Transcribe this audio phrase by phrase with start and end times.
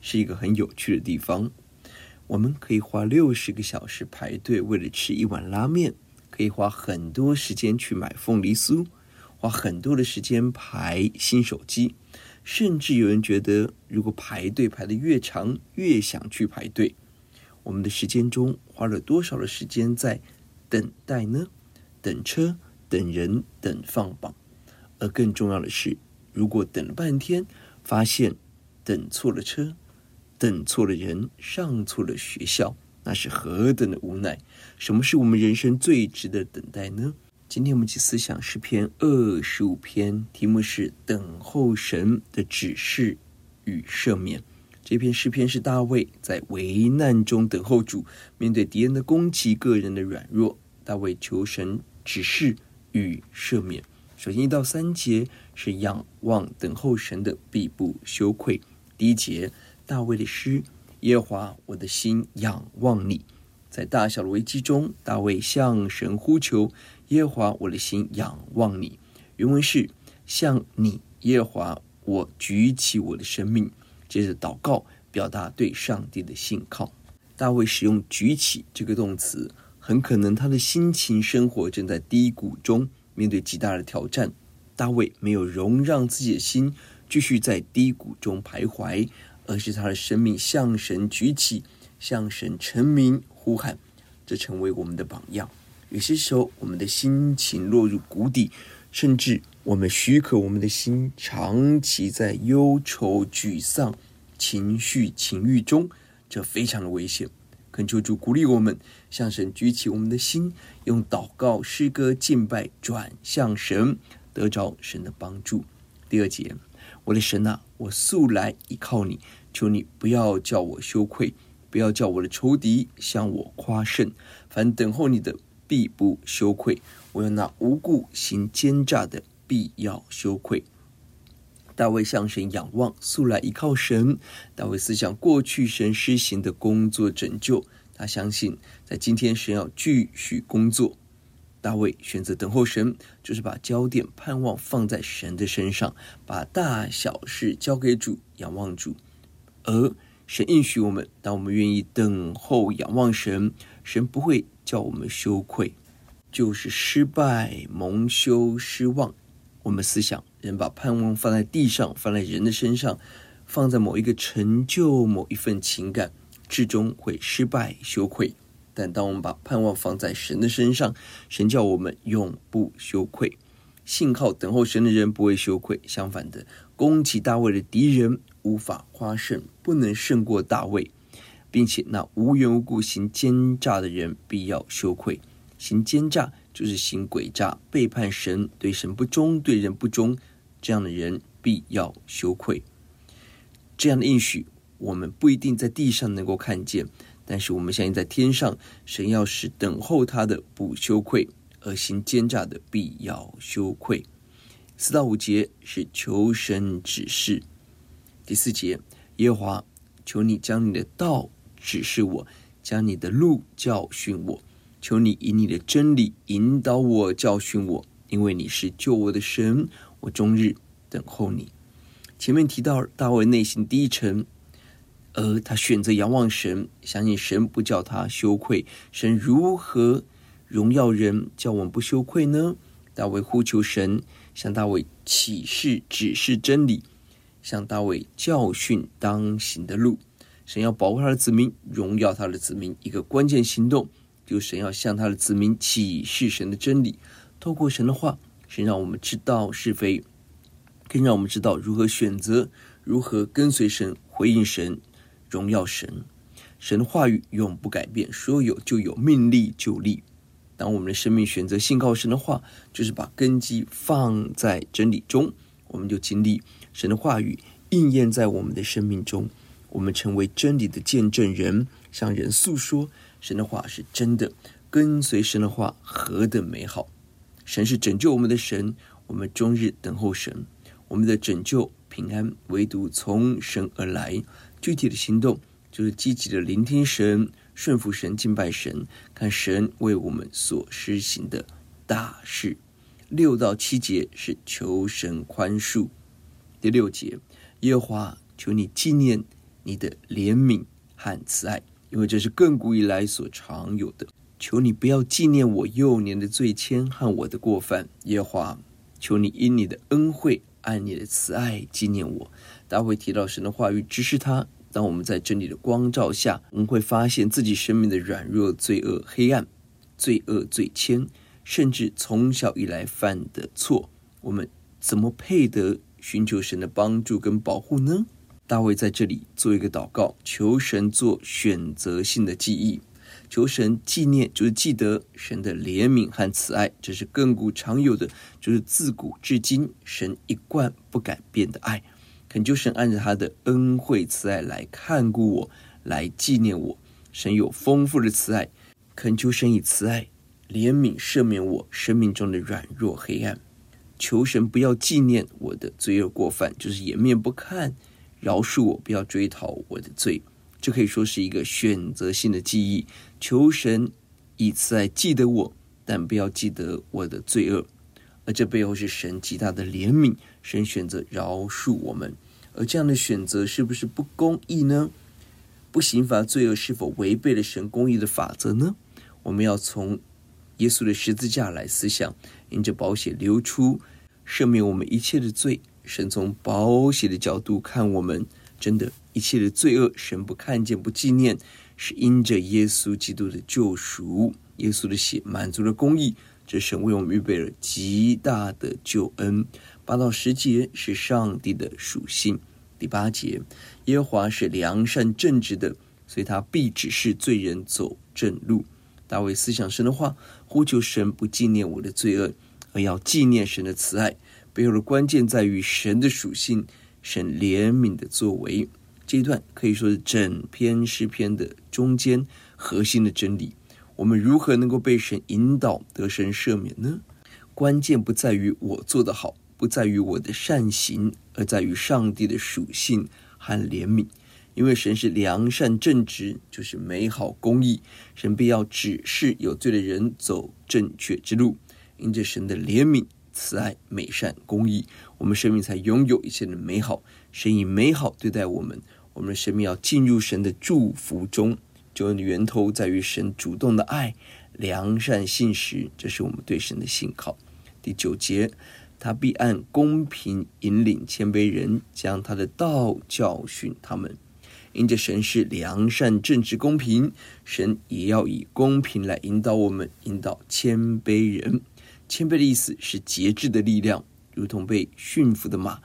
[0.00, 1.50] 是一个很有趣的地方，
[2.26, 5.94] 我们可以花六十个小时排队为了吃一碗拉面，
[6.30, 8.86] 可以花很多时间去买凤梨酥，
[9.36, 11.94] 花很多的时间排新手机，
[12.42, 16.94] 甚至有人觉得，如果排队排得越长，越想去排队。
[17.62, 20.20] 我们的时间中花了多少的时间在
[20.68, 21.48] 等待呢？
[22.00, 22.56] 等车、
[22.88, 24.34] 等人、等放榜。
[24.98, 25.98] 而更重要的是，
[26.32, 27.46] 如果等了半天，
[27.84, 28.34] 发现
[28.82, 29.76] 等错了车、
[30.40, 32.74] 等错了人、上错了学校，
[33.04, 34.38] 那是何等的无奈！
[34.78, 37.12] 什么是我们人生最值得等待呢？
[37.46, 43.18] 今天我们一起思想诗篇二十五篇，题目是“等候神的指示
[43.66, 44.42] 与赦免”。
[44.82, 48.06] 这篇诗篇是大卫在危难中等候主，
[48.38, 52.56] 面对敌人的攻击、个人的软弱，大卫求神指示
[52.92, 53.84] 与赦免。
[54.16, 58.58] 首先一到三节是仰望等候神的必不羞愧。
[58.98, 59.50] 第一节，
[59.90, 60.62] 大卫的诗：
[61.00, 63.24] 耶和华，我的心仰望你。
[63.68, 66.70] 在大小的危机中，大卫向神呼求：
[67.08, 69.00] 耶和华，我的心仰望你。
[69.34, 69.90] 原文是：
[70.24, 73.68] 向你，耶和华，我举起我的生命。
[74.08, 76.92] 接着祷告，表达对上帝的信靠。
[77.36, 84.30] 大卫使用“举起”这个动词，很可能他的心情生活正在低谷中，面对极大的挑战。
[84.76, 86.74] 大卫没有容让自己的心
[87.06, 89.08] 继续在低谷中徘徊，
[89.50, 91.64] 而是他的生命向神举起，
[91.98, 93.76] 向神陈明呼喊，
[94.24, 95.50] 这成为我们的榜样。
[95.88, 98.52] 有些时候，我们的心情落入谷底，
[98.92, 99.42] 甚至。
[99.62, 103.94] 我们许可我们的心长期在忧愁、沮丧、
[104.38, 105.90] 情绪、情欲中，
[106.30, 107.28] 这非常的危险。
[107.70, 108.78] 恳求主鼓励我们，
[109.10, 113.98] 向神举起我们的心，用祷告、诗歌、敬拜转向神，
[114.32, 115.64] 得着神的帮助。
[116.08, 116.56] 第二节，
[117.04, 119.20] 我的神啊，我素来依靠你，
[119.52, 121.34] 求你不要叫我羞愧，
[121.70, 124.12] 不要叫我的仇敌向我夸胜。
[124.48, 126.80] 凡等候你的，必不羞愧。
[127.12, 129.22] 我要那无故行奸诈的。
[129.50, 130.62] 必要羞愧。
[131.74, 134.16] 大卫向神仰望，素来依靠神。
[134.54, 140.96] 大卫思想过去神施行的工作拯救，他相信在今天神要继续工作。
[141.60, 142.94] 大卫选择等候神，
[143.24, 148.94] 就是把焦点盼望放在神的身上，把大小事交给主，仰望主。
[149.64, 149.94] 而
[150.26, 155.74] 神应许我们，当我们愿意等候仰望神，神不会叫我们羞愧，
[156.30, 159.14] 就是失败、蒙羞、失望。
[159.64, 162.98] 我们思想，人把盼望放在地上，放在人的身上，
[163.44, 166.12] 放在某一个成就、某一份情感，
[166.48, 168.34] 至终会失败、羞愧。
[168.72, 170.94] 但当我们把盼望放在神的身上，
[171.28, 173.36] 神叫我们永不羞愧。
[173.84, 176.46] 信靠等候神的人不会羞愧，相反的，
[176.76, 180.90] 攻击大卫的敌人无法夸胜，不能胜过大卫，
[181.50, 185.20] 并且那无缘无故行奸诈的人必要羞愧。
[185.58, 186.32] 行奸诈。
[186.52, 190.18] 就是行诡诈、背叛神、对神不忠、对人不忠，
[190.60, 192.62] 这样的人必要羞愧。
[193.78, 194.46] 这样的应许，
[194.78, 196.86] 我们不一定在地上能够看见，
[197.24, 201.28] 但是我们相信在天上，神要使等候他的不羞愧，
[201.60, 204.04] 而行奸诈的必要羞愧。
[204.76, 207.44] 四到五节是求神指示。
[208.30, 208.78] 第四节，
[209.16, 209.64] 耶和华，
[210.06, 212.26] 求你将你的道指示我，
[212.62, 214.40] 将你的路教训我。
[214.80, 219.66] 求你以你的真理引导我，教训我，因为你是救我的神，
[219.98, 220.54] 我终日
[220.88, 221.48] 等候你。
[222.20, 224.24] 前面提到大卫内心低沉，
[225.14, 228.64] 而他选择仰望神，相信神不叫他羞愧。
[228.92, 230.04] 神如何
[230.46, 232.54] 荣耀人，叫我们不羞愧呢？
[232.94, 234.00] 大卫呼求神，
[234.36, 236.84] 向大卫启示指示真理，
[237.42, 239.98] 向大卫教训当行的路。
[240.44, 242.74] 神要保护他的子民，荣耀他的子民。
[242.82, 243.88] 一个关键行动，
[244.26, 246.98] 就是神要向他的子民启示神的真理。
[247.38, 250.02] 透过神的话，神让我们知道是非，
[250.88, 252.50] 更让我们知道如何选择，
[252.82, 254.80] 如何跟随神，回应神，
[255.28, 256.04] 荣耀神。
[256.58, 260.02] 神的话语永不改变，说有就有，命立就立。
[260.56, 265.32] 当我们的生命选择信靠神的话，就是把根基放在真理中，
[265.68, 266.42] 我们就经历
[266.80, 269.28] 神的话语应验在我们的生命中，
[269.68, 272.88] 我们成为真理的见证人，向人诉说
[273.20, 274.32] 神的话是真的。
[274.70, 276.88] 跟随神的话何等美好！
[277.44, 278.74] 神是拯救我们的神，
[279.08, 280.46] 我们终日等候神，
[280.88, 284.22] 我们的拯救平安唯独从神而来。
[284.62, 285.38] 具体的行动
[285.70, 287.28] 就是积极的聆听神。
[287.54, 291.44] 顺服神，敬拜神，看神为我们所施行的
[291.86, 292.56] 大事。
[293.10, 295.88] 六到七节是求神宽恕。
[296.60, 297.18] 第六节，
[297.60, 299.24] 耶和华，求你纪念
[299.64, 300.64] 你的怜悯
[300.94, 304.06] 和慈爱，因为这是亘古以来所常有的。
[304.38, 307.88] 求你不要纪念我幼年的罪愆和我的过犯。
[308.04, 308.58] 耶和华，
[308.98, 312.30] 求你因你的恩惠，按你的慈爱纪念我。
[312.68, 314.46] 大卫提到神的话语，指示他。
[314.72, 319.46] 当我们在真理的光照下，我们会发现自己生命的软弱、罪恶、黑暗、
[319.98, 321.08] 罪恶、罪愆，
[321.42, 323.90] 甚至从小以来犯的错，
[324.20, 328.06] 我们怎么配得寻求神的帮助跟保护呢？
[328.46, 332.80] 大卫在这里做一个祷告，求神做选择性的记忆，
[333.28, 338.08] 求神纪念，就是记得神的怜悯和慈爱，这是亘古常有的，
[338.40, 341.82] 就是自古至今神一贯不改变的爱。
[342.28, 345.50] 恳求神按着他的恩惠慈爱来看顾我，
[345.84, 346.78] 来纪念我。
[347.12, 348.48] 神有丰富的慈爱，
[348.96, 350.08] 恳求神以慈爱
[350.48, 353.38] 怜悯赦免我生命中的软弱黑暗。
[354.00, 357.76] 求神不要纪念我的罪恶过犯，就是掩面不看，
[358.18, 360.22] 饶恕我，不要追讨我的罪。
[360.58, 362.86] 这可以说是一个选择性的记忆。
[363.20, 363.92] 求神
[364.38, 365.52] 以此来记得我，
[365.84, 367.66] 但不要记得我的罪恶。
[368.24, 372.14] 而这背后是神极大的怜悯，神选择饶恕我们，
[372.54, 374.90] 而这样的选择是不是不公义呢？
[375.70, 378.76] 不刑罚罪恶是否违背了神公义的法则呢？
[379.24, 380.00] 我们要从
[380.58, 382.14] 耶稣的十字架来思想，
[382.50, 383.80] 因着宝血流出，
[384.26, 385.60] 赦免我们一切的罪。
[385.82, 388.26] 神从宝血的角度看我们，
[388.60, 391.38] 真的，一切的罪恶，神不看见，不纪念，
[391.76, 396.14] 是因着耶稣基督的救赎，耶稣的血满足了公义。
[396.46, 399.46] 这神为我们预备了极大的救恩。
[399.84, 402.38] 八到十节是上帝的属性。
[402.78, 403.40] 第八节，
[403.86, 408.64] 耶和华是良善正直的，所以他必指示罪人走正路。
[409.06, 410.16] 大卫思想神的话，
[410.52, 412.32] 呼求神不纪念我的罪恶，
[412.72, 414.16] 而要纪念神的慈爱。
[414.52, 416.66] 背后的关键在于神的属性，
[417.00, 418.68] 神怜悯的作为。
[419.06, 423.54] 这一段可以说是整篇诗篇的中间核心的真理。
[423.94, 426.98] 我们如何能够被神引导得神赦免呢？
[427.54, 433.08] 关键不在于我做得好，不在于我的善行，而在于上帝的属性
[433.38, 434.06] 和怜悯。
[434.54, 437.80] 因为神是良善正直，就是美好公义，
[438.14, 441.56] 神必要指示有罪的人走正确之路。
[441.96, 444.86] 因着神的怜悯、慈爱、美善、公义，
[445.18, 447.02] 我们生命才拥有一切的美好。
[447.30, 448.80] 神以美好对待我们，
[449.14, 451.56] 我们的生命要进入神的祝福中。
[451.92, 454.14] 救恩的源头在于神主动的爱、
[454.54, 457.36] 良善信实，这是我们对神的信靠。
[457.82, 458.50] 第九节，
[458.98, 464.16] 他必按公平引领谦卑人，将他的道教训他们。
[464.72, 467.12] 因着神是良善、正直、公平，
[467.44, 471.60] 神也要以公平来引导我们，引导谦卑人。
[472.08, 475.80] 谦卑的意思是节制的力量，如同被驯服的马，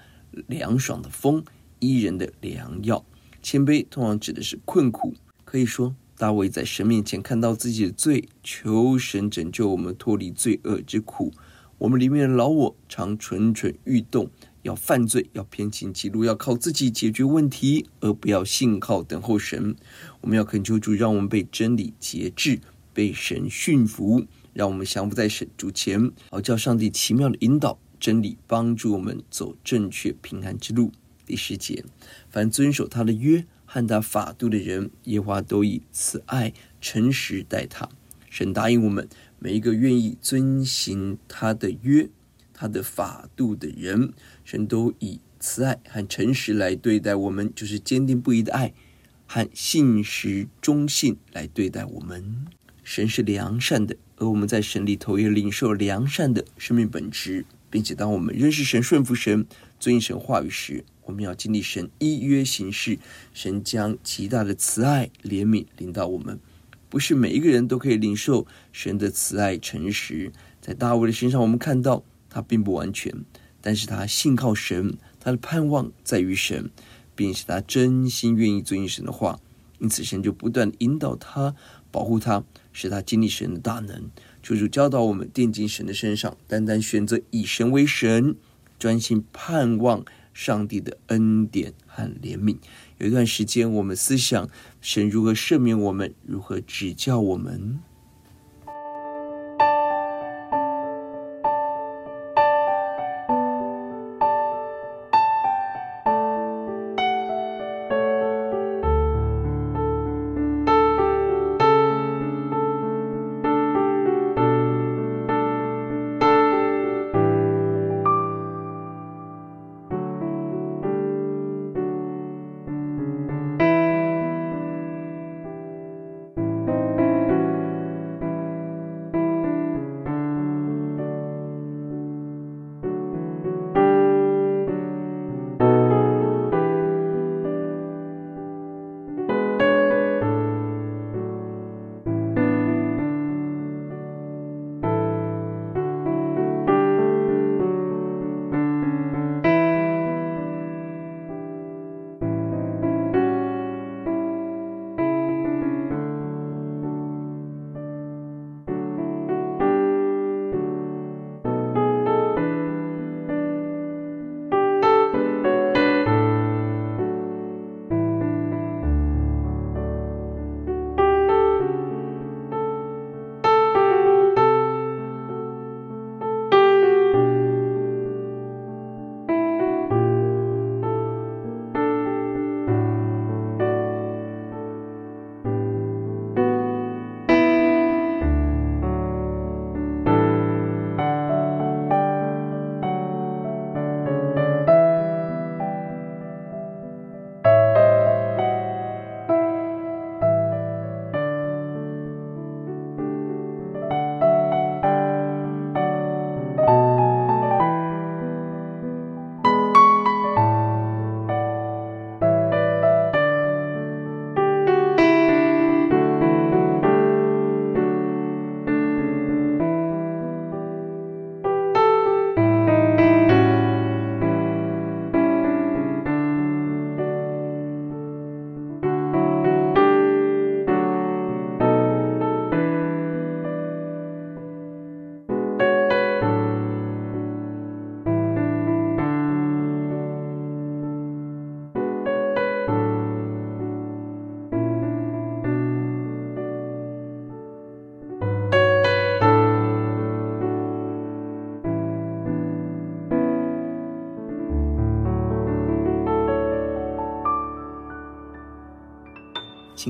[0.47, 1.43] 凉爽的风，
[1.79, 3.05] 医人的良药。
[3.41, 5.13] 谦卑通常指的是困苦。
[5.43, 11.31] 可以说，大卫在神面前看到自己的罪，求神拯救我们脱离罪恶之苦。
[11.77, 14.29] 我们里面的老我常蠢蠢欲动，
[14.65, 19.75] 要犯罪，要偏行己路，要靠自己解决问题，而不要信靠等候神。
[20.21, 22.59] 我们要恳求主，让我们被真理节制，
[22.91, 30.91] 被神驯服，让我们降服在神主前，好叫上帝奇妙的引导真理，帮助我们走正确平安之路。
[31.25, 31.85] 第十节，
[32.29, 33.45] 凡遵守他的约。
[33.67, 37.89] 和他法度的人，耶华都以慈爱、诚实待他。
[38.29, 42.07] 神答应我们，每一个愿意遵行他的约、
[42.53, 44.13] 他的法度的人，
[44.45, 48.73] 神都以慈爱和诚实来对待我们，就是坚定不移的爱
[49.25, 52.45] 和信实忠信来对待我们。
[52.83, 59.45] 神是良善的，而我们在神里头也领受良善的生命本质，并且当我们认识神、顺服神，
[59.79, 62.99] 遵行神话语时，我们要经历神依约行事，
[63.33, 66.39] 神将极大的慈爱怜悯临到我们。
[66.87, 70.31] 不是每一个人都可以领受神的慈爱诚实。
[70.61, 73.11] 在大卫的身上，我们看到他并不完全，
[73.65, 76.69] 但是他信靠神，他的盼望在于神，
[77.15, 79.39] 并且他真心愿意遵行神的话，
[79.79, 81.55] 因此神就不断引导他、
[81.89, 84.11] 保护他，使他经历神的大能。
[84.43, 88.35] 求主教导我们，定睛神的身上，单单选择以神为神，
[88.77, 92.57] 专心盼望上帝的恩典和怜悯。
[92.99, 94.47] 有一段时间，我们思想
[94.79, 97.79] 神如何赦免我们，如何指教我们。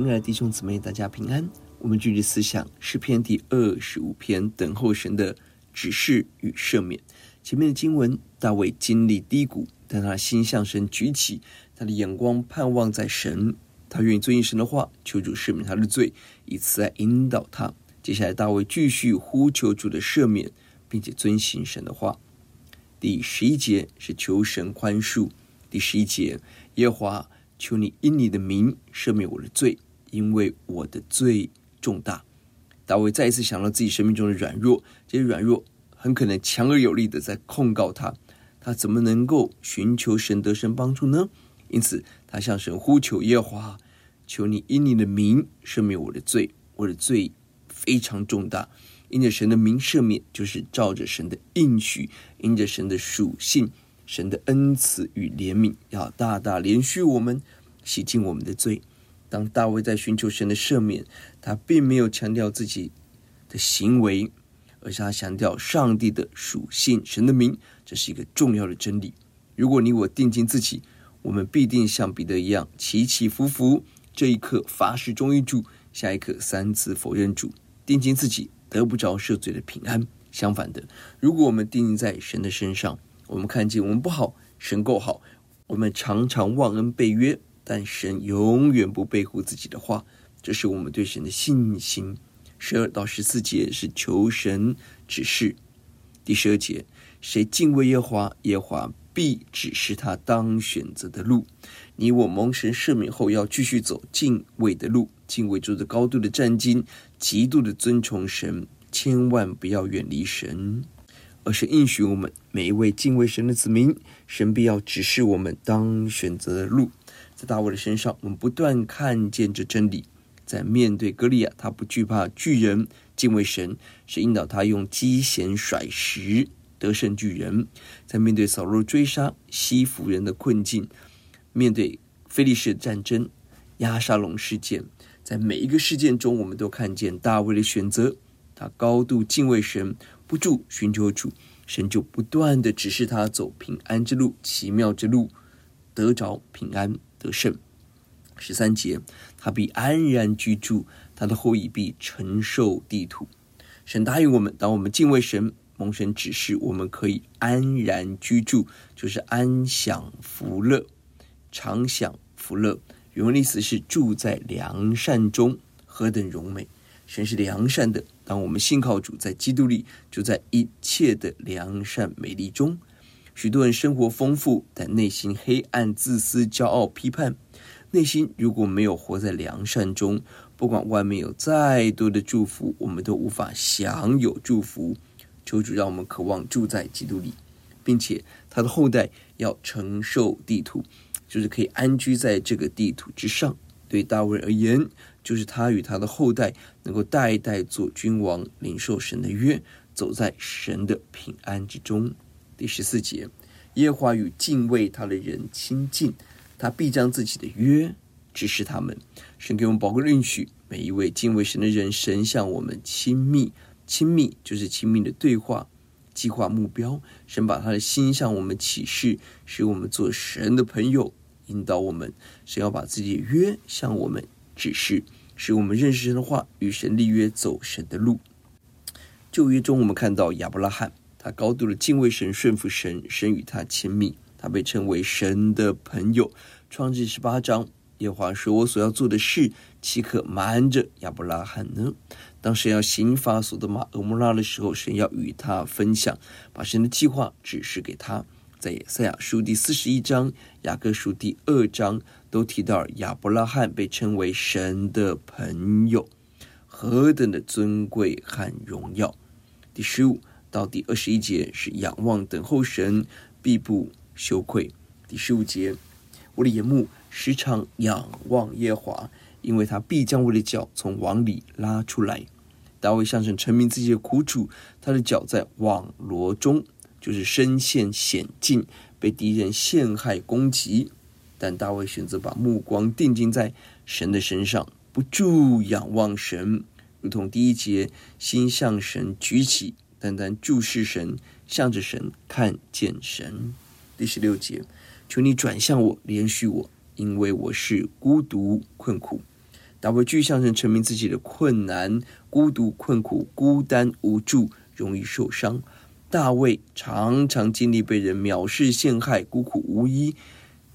[0.06, 1.50] 亲爱的弟兄姊妹，大家平安。
[1.80, 5.36] 我们继续思想诗篇第二十五篇，等候神的
[5.74, 7.02] 指示与赦免。
[7.42, 11.42] 前面的经文，大卫经历低谷，但他心向神举起，
[11.76, 13.56] 他的眼光盼望在神，
[13.90, 16.14] 他愿意遵行神的话，求主赦免他的罪，
[16.46, 17.74] 以此来引导他。
[18.04, 20.52] 接下来，大卫继续呼求主的赦免，
[20.88, 22.20] 并且遵行神的话。
[23.00, 25.32] 第十一节是求神宽恕。
[25.72, 26.40] 第十一节，
[26.76, 29.80] 耶和华，求你因你的名赦免我的罪。
[30.16, 31.50] 因为我的罪
[31.82, 32.24] 重大，
[32.86, 38.14] 大卫再一次想到自己生命中的软弱，这些软弱很可能强而有力的在控告他，
[38.62, 41.28] 他怎么能够寻求神得神帮助呢？
[41.68, 43.78] 因此，他向神呼求耶和华，
[44.26, 47.34] 求你因你的名赦免我的罪，我的罪
[47.68, 48.70] 非常重大。
[49.10, 53.70] 因着神的名赦免，就是照着神的应许，因着神的属性，
[54.06, 57.42] 神的恩慈与怜悯，要大大怜恤我们，
[57.84, 58.82] 洗净我们的罪。
[59.30, 61.06] 当大卫在寻求神的赦免，
[61.42, 62.92] 他并没有强调自己
[63.50, 64.32] 的行为，
[64.80, 69.14] 而是他强调上帝的属性、神的名，这是一个重要的真理。
[69.56, 70.82] 如果你我定睛自己，
[71.24, 73.84] 我们必定像彼得一样起起伏伏。
[74.14, 77.52] 这一刻发誓忠于主，下一刻三次否认主，
[77.86, 80.08] 定睛自己得不着赦罪的平安。
[80.32, 80.84] 相反的，
[81.20, 85.22] 如果我们定睛在神的身上，我们看见我们不好，神够好，
[85.68, 87.40] 我们常常忘恩背约。
[87.66, 90.06] 但神永远不背负自己的话，
[90.42, 92.16] 这是我们对神的信心。
[92.58, 95.58] 十二到十四节是求神指示。
[96.24, 96.86] 第十二节，
[97.20, 101.46] 谁敬畏耶华，耶华必指示他当选择的路。
[101.98, 106.84] 你我蒙神赦免后，要继续走敬畏的路，敬畏主的高度的战兢，
[107.20, 110.84] 极度的尊崇神，千万不要远离神，
[111.44, 113.96] 而是应许我们每一位敬畏神的子民，
[114.26, 116.90] 神必要指示我们当选择的路。
[117.46, 120.04] 大卫的身上，我们不断看见这真理。
[120.46, 126.48] 在面对歌利亚，他不惧怕巨人，敬畏神，是引导他用机弦甩石
[126.78, 127.68] 得胜巨人。
[128.06, 130.88] 在面对扫罗追杀西弗人的困境，
[131.54, 131.98] 面对
[132.28, 133.28] 非利士战争、
[133.78, 134.84] 押沙龙事件，
[135.24, 138.16] 在每一个事件中，我们都看见大卫的选择。
[138.54, 139.96] 他高度敬畏神，
[140.28, 141.32] 不住寻求主，
[141.66, 145.30] 神就不断地指示他走平安之路、奇妙之路，
[145.96, 146.94] 得着平安
[147.26, 147.58] 得胜。
[148.38, 149.00] 十三节，
[149.38, 153.28] 他必安然居住，他的后裔必承受地土。
[153.86, 160.86] 神答应我们，当我们敬畏神，蒙神指示，我们可以安然居住，就是安享福乐，
[161.52, 162.80] 常享福乐。
[163.14, 166.68] 原文的意思是住在良善中，何等荣美！
[167.08, 172.78] 神是良善的，当我们信靠主，在基督里，就在一切的良善美丽中。
[173.36, 177.36] 许多人生活丰富，但内心黑暗、自私、骄傲、批判。
[177.92, 180.22] 内心如果没有活在良善中，
[180.56, 184.96] 不管外面有再多的祝福，我们都无法享有祝福。
[185.46, 187.34] 求主让我们渴望住在基督里，
[187.84, 190.82] 并且他的后代要承受地土，
[191.28, 193.58] 就是可以安居在这个地土之上。
[193.90, 194.90] 对大卫而言，
[195.22, 199.62] 就是他与他的后代能够代代做君王，领受神的约，
[199.94, 202.14] 走在神的平安之中。
[202.58, 203.28] 第十四节，
[203.74, 206.14] 耶和华与敬畏他的人亲近。
[206.58, 207.94] 他必将自己的约
[208.34, 208.98] 指示他们，
[209.38, 210.48] 神给我们宝贵的应许。
[210.70, 213.52] 每一位敬畏神的人，神向我们亲密，
[213.86, 215.68] 亲密就是亲密的对话、
[216.14, 217.02] 计划、目标。
[217.28, 221.14] 神把他的心向我们启示，使我们做神的朋友，
[221.48, 222.14] 引导我们。
[222.46, 225.04] 神要把自己的约向我们指示，
[225.36, 228.20] 使我们认识神的话，与神立约，走神的路。
[229.30, 230.94] 旧约中，我们看到亚伯拉罕，
[231.26, 234.16] 他高度的敬畏神，顺服神，神与他亲密。
[234.38, 236.30] 他被称为神的朋友。
[236.70, 241.94] 创世十八章，耶和华说：“我所要做的事，岂可瞒着亚伯拉罕呢？”
[242.42, 246.16] 当神要刑罚所多玛、蛾摩拉的时候，神要与他分享，
[246.54, 248.24] 把神的计划指示给他。
[248.60, 256.08] 在以赛亚书第四十一章、雅各书第二章都提到亚伯拉罕被称为神的朋友，
[256.68, 259.16] 何等的尊贵和荣耀！
[259.74, 260.22] 第十五
[260.56, 263.06] 到第二十一节是仰望等候神，
[263.42, 264.72] 必不羞愧。
[265.06, 265.76] 第十五节，
[266.36, 272.26] 我的眼目时常仰望耶华，因为他必将我的脚从网里拉出来。
[272.80, 274.50] 大卫向神陈明自己的苦楚，
[274.82, 276.64] 他的脚在网罗中，
[277.02, 278.66] 就是身陷险境，
[278.98, 280.90] 被敌人陷害攻击。
[281.38, 283.54] 但大卫选择把目光定睛在
[283.86, 286.64] 神的身上，不住仰望神，
[287.02, 289.74] 如同第一节，心向神举起，
[290.06, 293.56] 单单注视神，向着神，看见神。
[293.98, 294.62] 第十六节，
[295.10, 299.22] 求你转向我，怜恤我，因为我是孤独困苦。
[299.80, 305.64] 大卫继续向神陈明自己的困难、孤独困苦、孤单无助、容易受伤。
[306.12, 310.16] 大卫常常经历被人藐视、陷害、孤苦无依、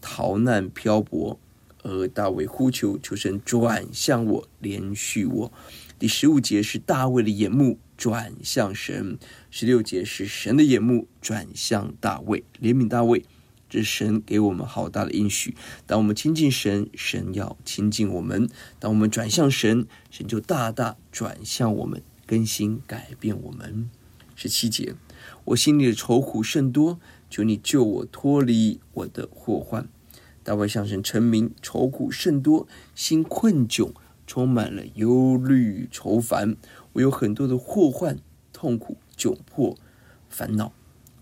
[0.01, 1.39] 逃难漂泊，
[1.85, 5.53] 而大卫呼求求神转向我，怜恤我。
[6.01, 9.19] 第十五节是大卫的眼目转向神，
[9.51, 13.23] 十六节是神的眼目转向大卫，怜悯大卫。
[13.69, 15.55] 这神给我们好大的应许。
[15.87, 18.47] 当我们亲近神，神要亲近我们；
[18.79, 23.91] 当我们转向神，神就大大转向我们，更新改变我们。
[24.35, 24.95] 十七节，
[25.45, 29.87] 我心里的愁苦甚多，求你救我脱离我的祸患。
[30.43, 33.93] 大卫向神陈明愁苦甚多，心困窘。
[34.31, 36.57] 充满了忧虑、愁烦，
[36.93, 38.17] 我有很多的祸患、
[38.53, 39.77] 痛苦、窘迫、
[40.29, 40.73] 烦恼。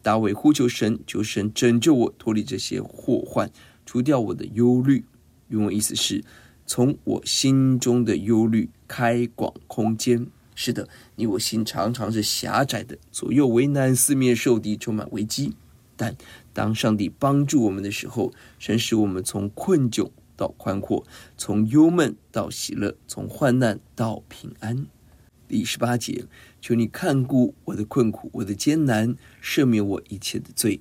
[0.03, 3.51] 大卫呼求神，求神拯救我，脱离这些祸患，
[3.87, 5.07] 除掉我的忧虑。
[5.47, 6.23] 原文意思是
[6.66, 10.27] 从我心中的忧虑开广空间。
[10.55, 15.55] 是的，你我心常常是狭窄的，左右为难，四面受敌，充满危机。
[15.97, 16.14] 但
[16.53, 20.11] 当上帝帮助我们的时候，神使我们从困窘。
[20.38, 21.05] 到宽阔，
[21.37, 24.87] 从忧闷到喜乐，从患难到平安。
[25.48, 26.27] 第十八节，
[26.61, 30.81] 求你看顾我的困苦，我的艰难，赦免我一切的罪。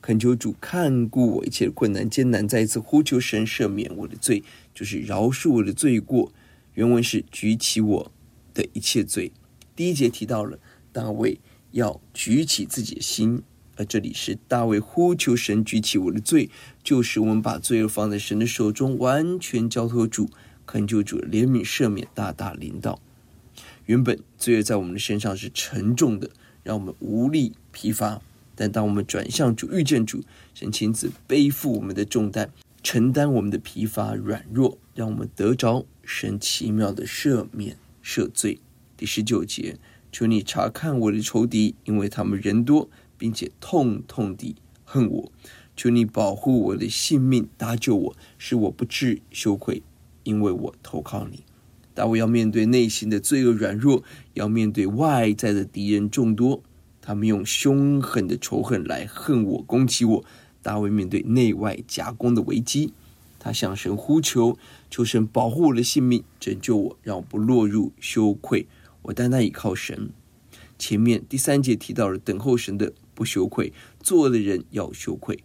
[0.00, 4.44] 恳求主看顾我一切的困难艰难，再一次呼求神赦免我的罪，
[4.74, 6.32] 就是饶恕我的罪过。
[6.74, 8.12] 原文是举起我
[8.52, 9.32] 的一切罪。
[9.74, 10.58] 第一节提到了
[10.92, 11.40] 大卫
[11.70, 13.42] 要举起自己的心，
[13.78, 16.50] 而这里是大卫呼求神举起我的罪，
[16.82, 20.28] 就是我们把罪恶放在神的手中，完全交托主，
[20.66, 23.00] 恳求主怜悯赦免，大大临到。
[23.86, 26.28] 原本罪恶在我们的身上是沉重的，
[26.64, 28.20] 让我们无力疲乏。
[28.56, 32.50] 但当我们转向主，遇见主，神亲自背负我们的重担，
[32.82, 38.58] 承担我们的疲乏软弱，让我们得着神奇妙的赦免赦罪。
[38.96, 39.78] 第十九节，
[40.10, 42.90] 求你查看我的仇敌，因为他们人多。
[43.18, 45.32] 并且痛痛地恨我，
[45.76, 49.82] 求你保护我的性命，搭救我，使我不至羞愧，
[50.22, 51.44] 因为我投靠你。
[51.92, 54.04] 大卫要面对内心的罪恶软弱，
[54.34, 56.62] 要面对外在的敌人众多，
[57.02, 60.24] 他们用凶狠的仇恨来恨我、攻击我。
[60.62, 62.92] 大卫面对内外夹攻的危机，
[63.38, 64.56] 他向神呼求，
[64.88, 68.66] 求神保护我的性命，拯救我，让我不落入羞愧。
[69.02, 70.10] 我单单倚靠神。
[70.78, 72.92] 前面第三节提到了等候神的。
[73.18, 75.36] 不羞愧，作恶的人要羞愧。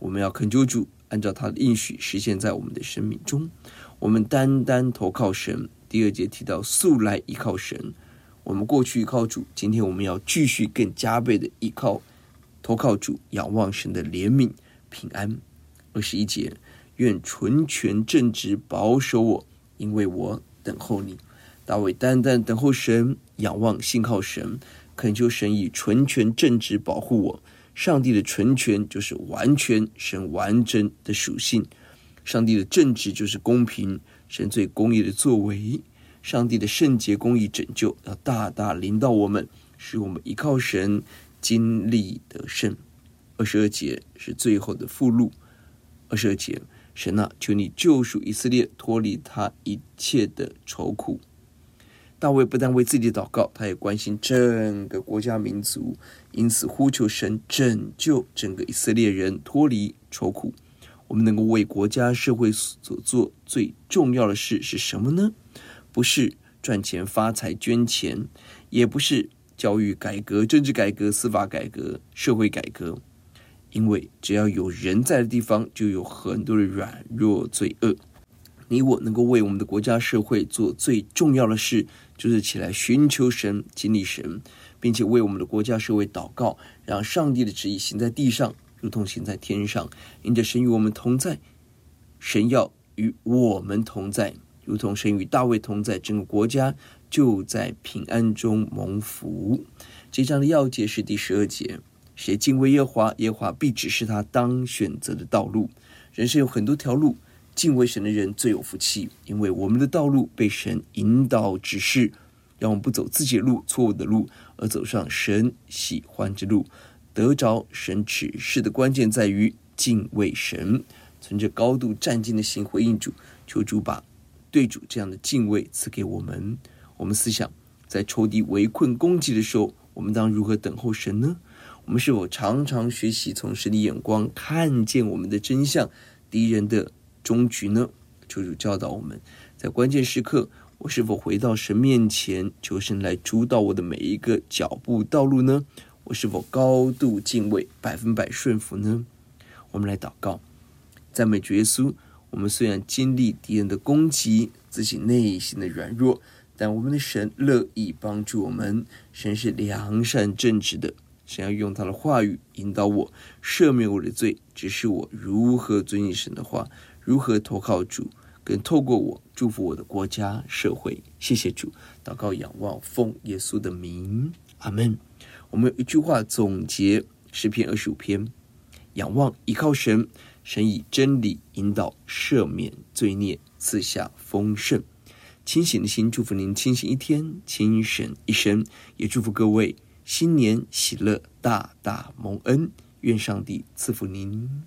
[0.00, 3.48] 我们要恳求主，按照他的应许实现在我们的生命中。
[4.00, 5.68] 我们单单投靠神。
[5.88, 7.94] 第二节提到素来依靠神，
[8.42, 12.02] 我们过去依靠主，今天我们要继续更加倍的依靠、
[12.64, 14.50] 投靠主，仰望神的怜悯、
[14.88, 15.38] 平安。
[15.92, 16.56] 二十一节，
[16.96, 21.16] 愿纯全正直保守我，因为我等候你。
[21.64, 24.58] 大卫单单等候神，仰望信靠神。
[25.00, 27.42] 恳求神以纯全正直保护我。
[27.74, 31.62] 上帝的纯全就是完全，神完整的属性；
[32.22, 35.80] 上帝的正直就是公平，神最公义的作为；
[36.22, 41.02] 上帝的圣洁公义拯救要大大临到我们，使我们依靠神，
[41.40, 42.76] 经历得胜。
[43.38, 45.32] 二十二节是最后的附录。
[46.08, 46.60] 二十二节，
[46.94, 51.18] 神啊，求你救赎以色列，脱离他一切的愁苦。
[52.20, 55.96] 大卫不但为自己祷告，他也关心整个国家民族，
[56.32, 60.52] 因此呼求神拯救整个以色列人脱离愁苦。
[61.08, 65.32] 我们能够为国家社会所做最重要的事是什么呢？
[65.92, 68.28] 不是赚钱发财捐钱，
[68.68, 72.98] 也不是教育改革、政治改革、司法改革、社会改革，
[73.72, 77.96] 因为只要有人在的地方，就有很多的软弱罪恶。
[78.72, 84.40] 你我能够为我们的国家社会做最重要的事，就是起来寻求神、经历神，
[84.78, 89.90] 并且为我们的国家社会祷告，让上帝的旨意行在地上，如同行在天上。
[90.22, 91.40] 因着神与我们同在，
[92.20, 96.76] 神要与我们同在，如同神与大卫同在，整个国家
[97.10, 99.64] 就在平安中蒙福。
[100.12, 101.80] 这章的要节是第十二节：
[102.14, 105.68] 谁敬畏耶华，耶华必指示他当选择的道路。
[106.12, 107.16] 人生有很多条路。
[107.60, 112.10] 敬畏神的人最有福气，因为我们的道路被神引导指示，
[112.58, 116.64] 让我们不走自己的路、错误的路，而走上神喜欢之路。
[117.12, 120.82] 得着神指示的关键在于敬畏神，
[121.20, 123.12] 存着高度战兢的心回应主，
[123.46, 124.02] 求主把
[124.50, 126.56] 对主这样的敬畏赐给我们。
[126.96, 127.52] 我们思想，
[127.86, 131.36] 在仇敌围困攻击的时候，我们当如何等候神呢？
[131.84, 135.90] 我们是否常常学习从神的眼光看见我们的真相、
[136.30, 136.90] 敌人的
[137.30, 137.88] 终局呢？
[138.28, 139.20] 求主教导我们，
[139.56, 145.64] 在关键时刻，我是否回到神面前，求神来主导我的每一个脚步道路呢？
[146.02, 149.06] 我是否高度敬畏，百分百顺服呢？
[149.70, 150.40] 我们来祷告，
[151.12, 151.94] 赞美主耶稣。
[152.30, 156.20] 我们虽然经历敌人的攻击，自己内心的软弱，
[156.56, 158.84] 但我们的神乐意帮助我们。
[159.12, 166.68] 神是良善正直的，神要用他的话语引导我，赦免我的罪，指示我如何遵行神的话。
[167.10, 168.08] 如何投靠主，
[168.44, 171.02] 更透过我祝福我的国家社会。
[171.18, 171.72] 谢谢主，
[172.04, 174.96] 祷告仰望奉耶稣的名，阿门。
[175.50, 178.28] 我们有一句话总结诗篇二十五篇：
[178.92, 180.06] 仰望依靠神，
[180.44, 184.80] 神以真理引导，赦免罪孽，赐下丰盛。
[185.44, 188.64] 清醒的心祝福您清醒一天，清醒一生。
[188.96, 192.70] 也祝福各位新年喜乐，大大蒙恩。
[193.00, 194.62] 愿上帝赐福您。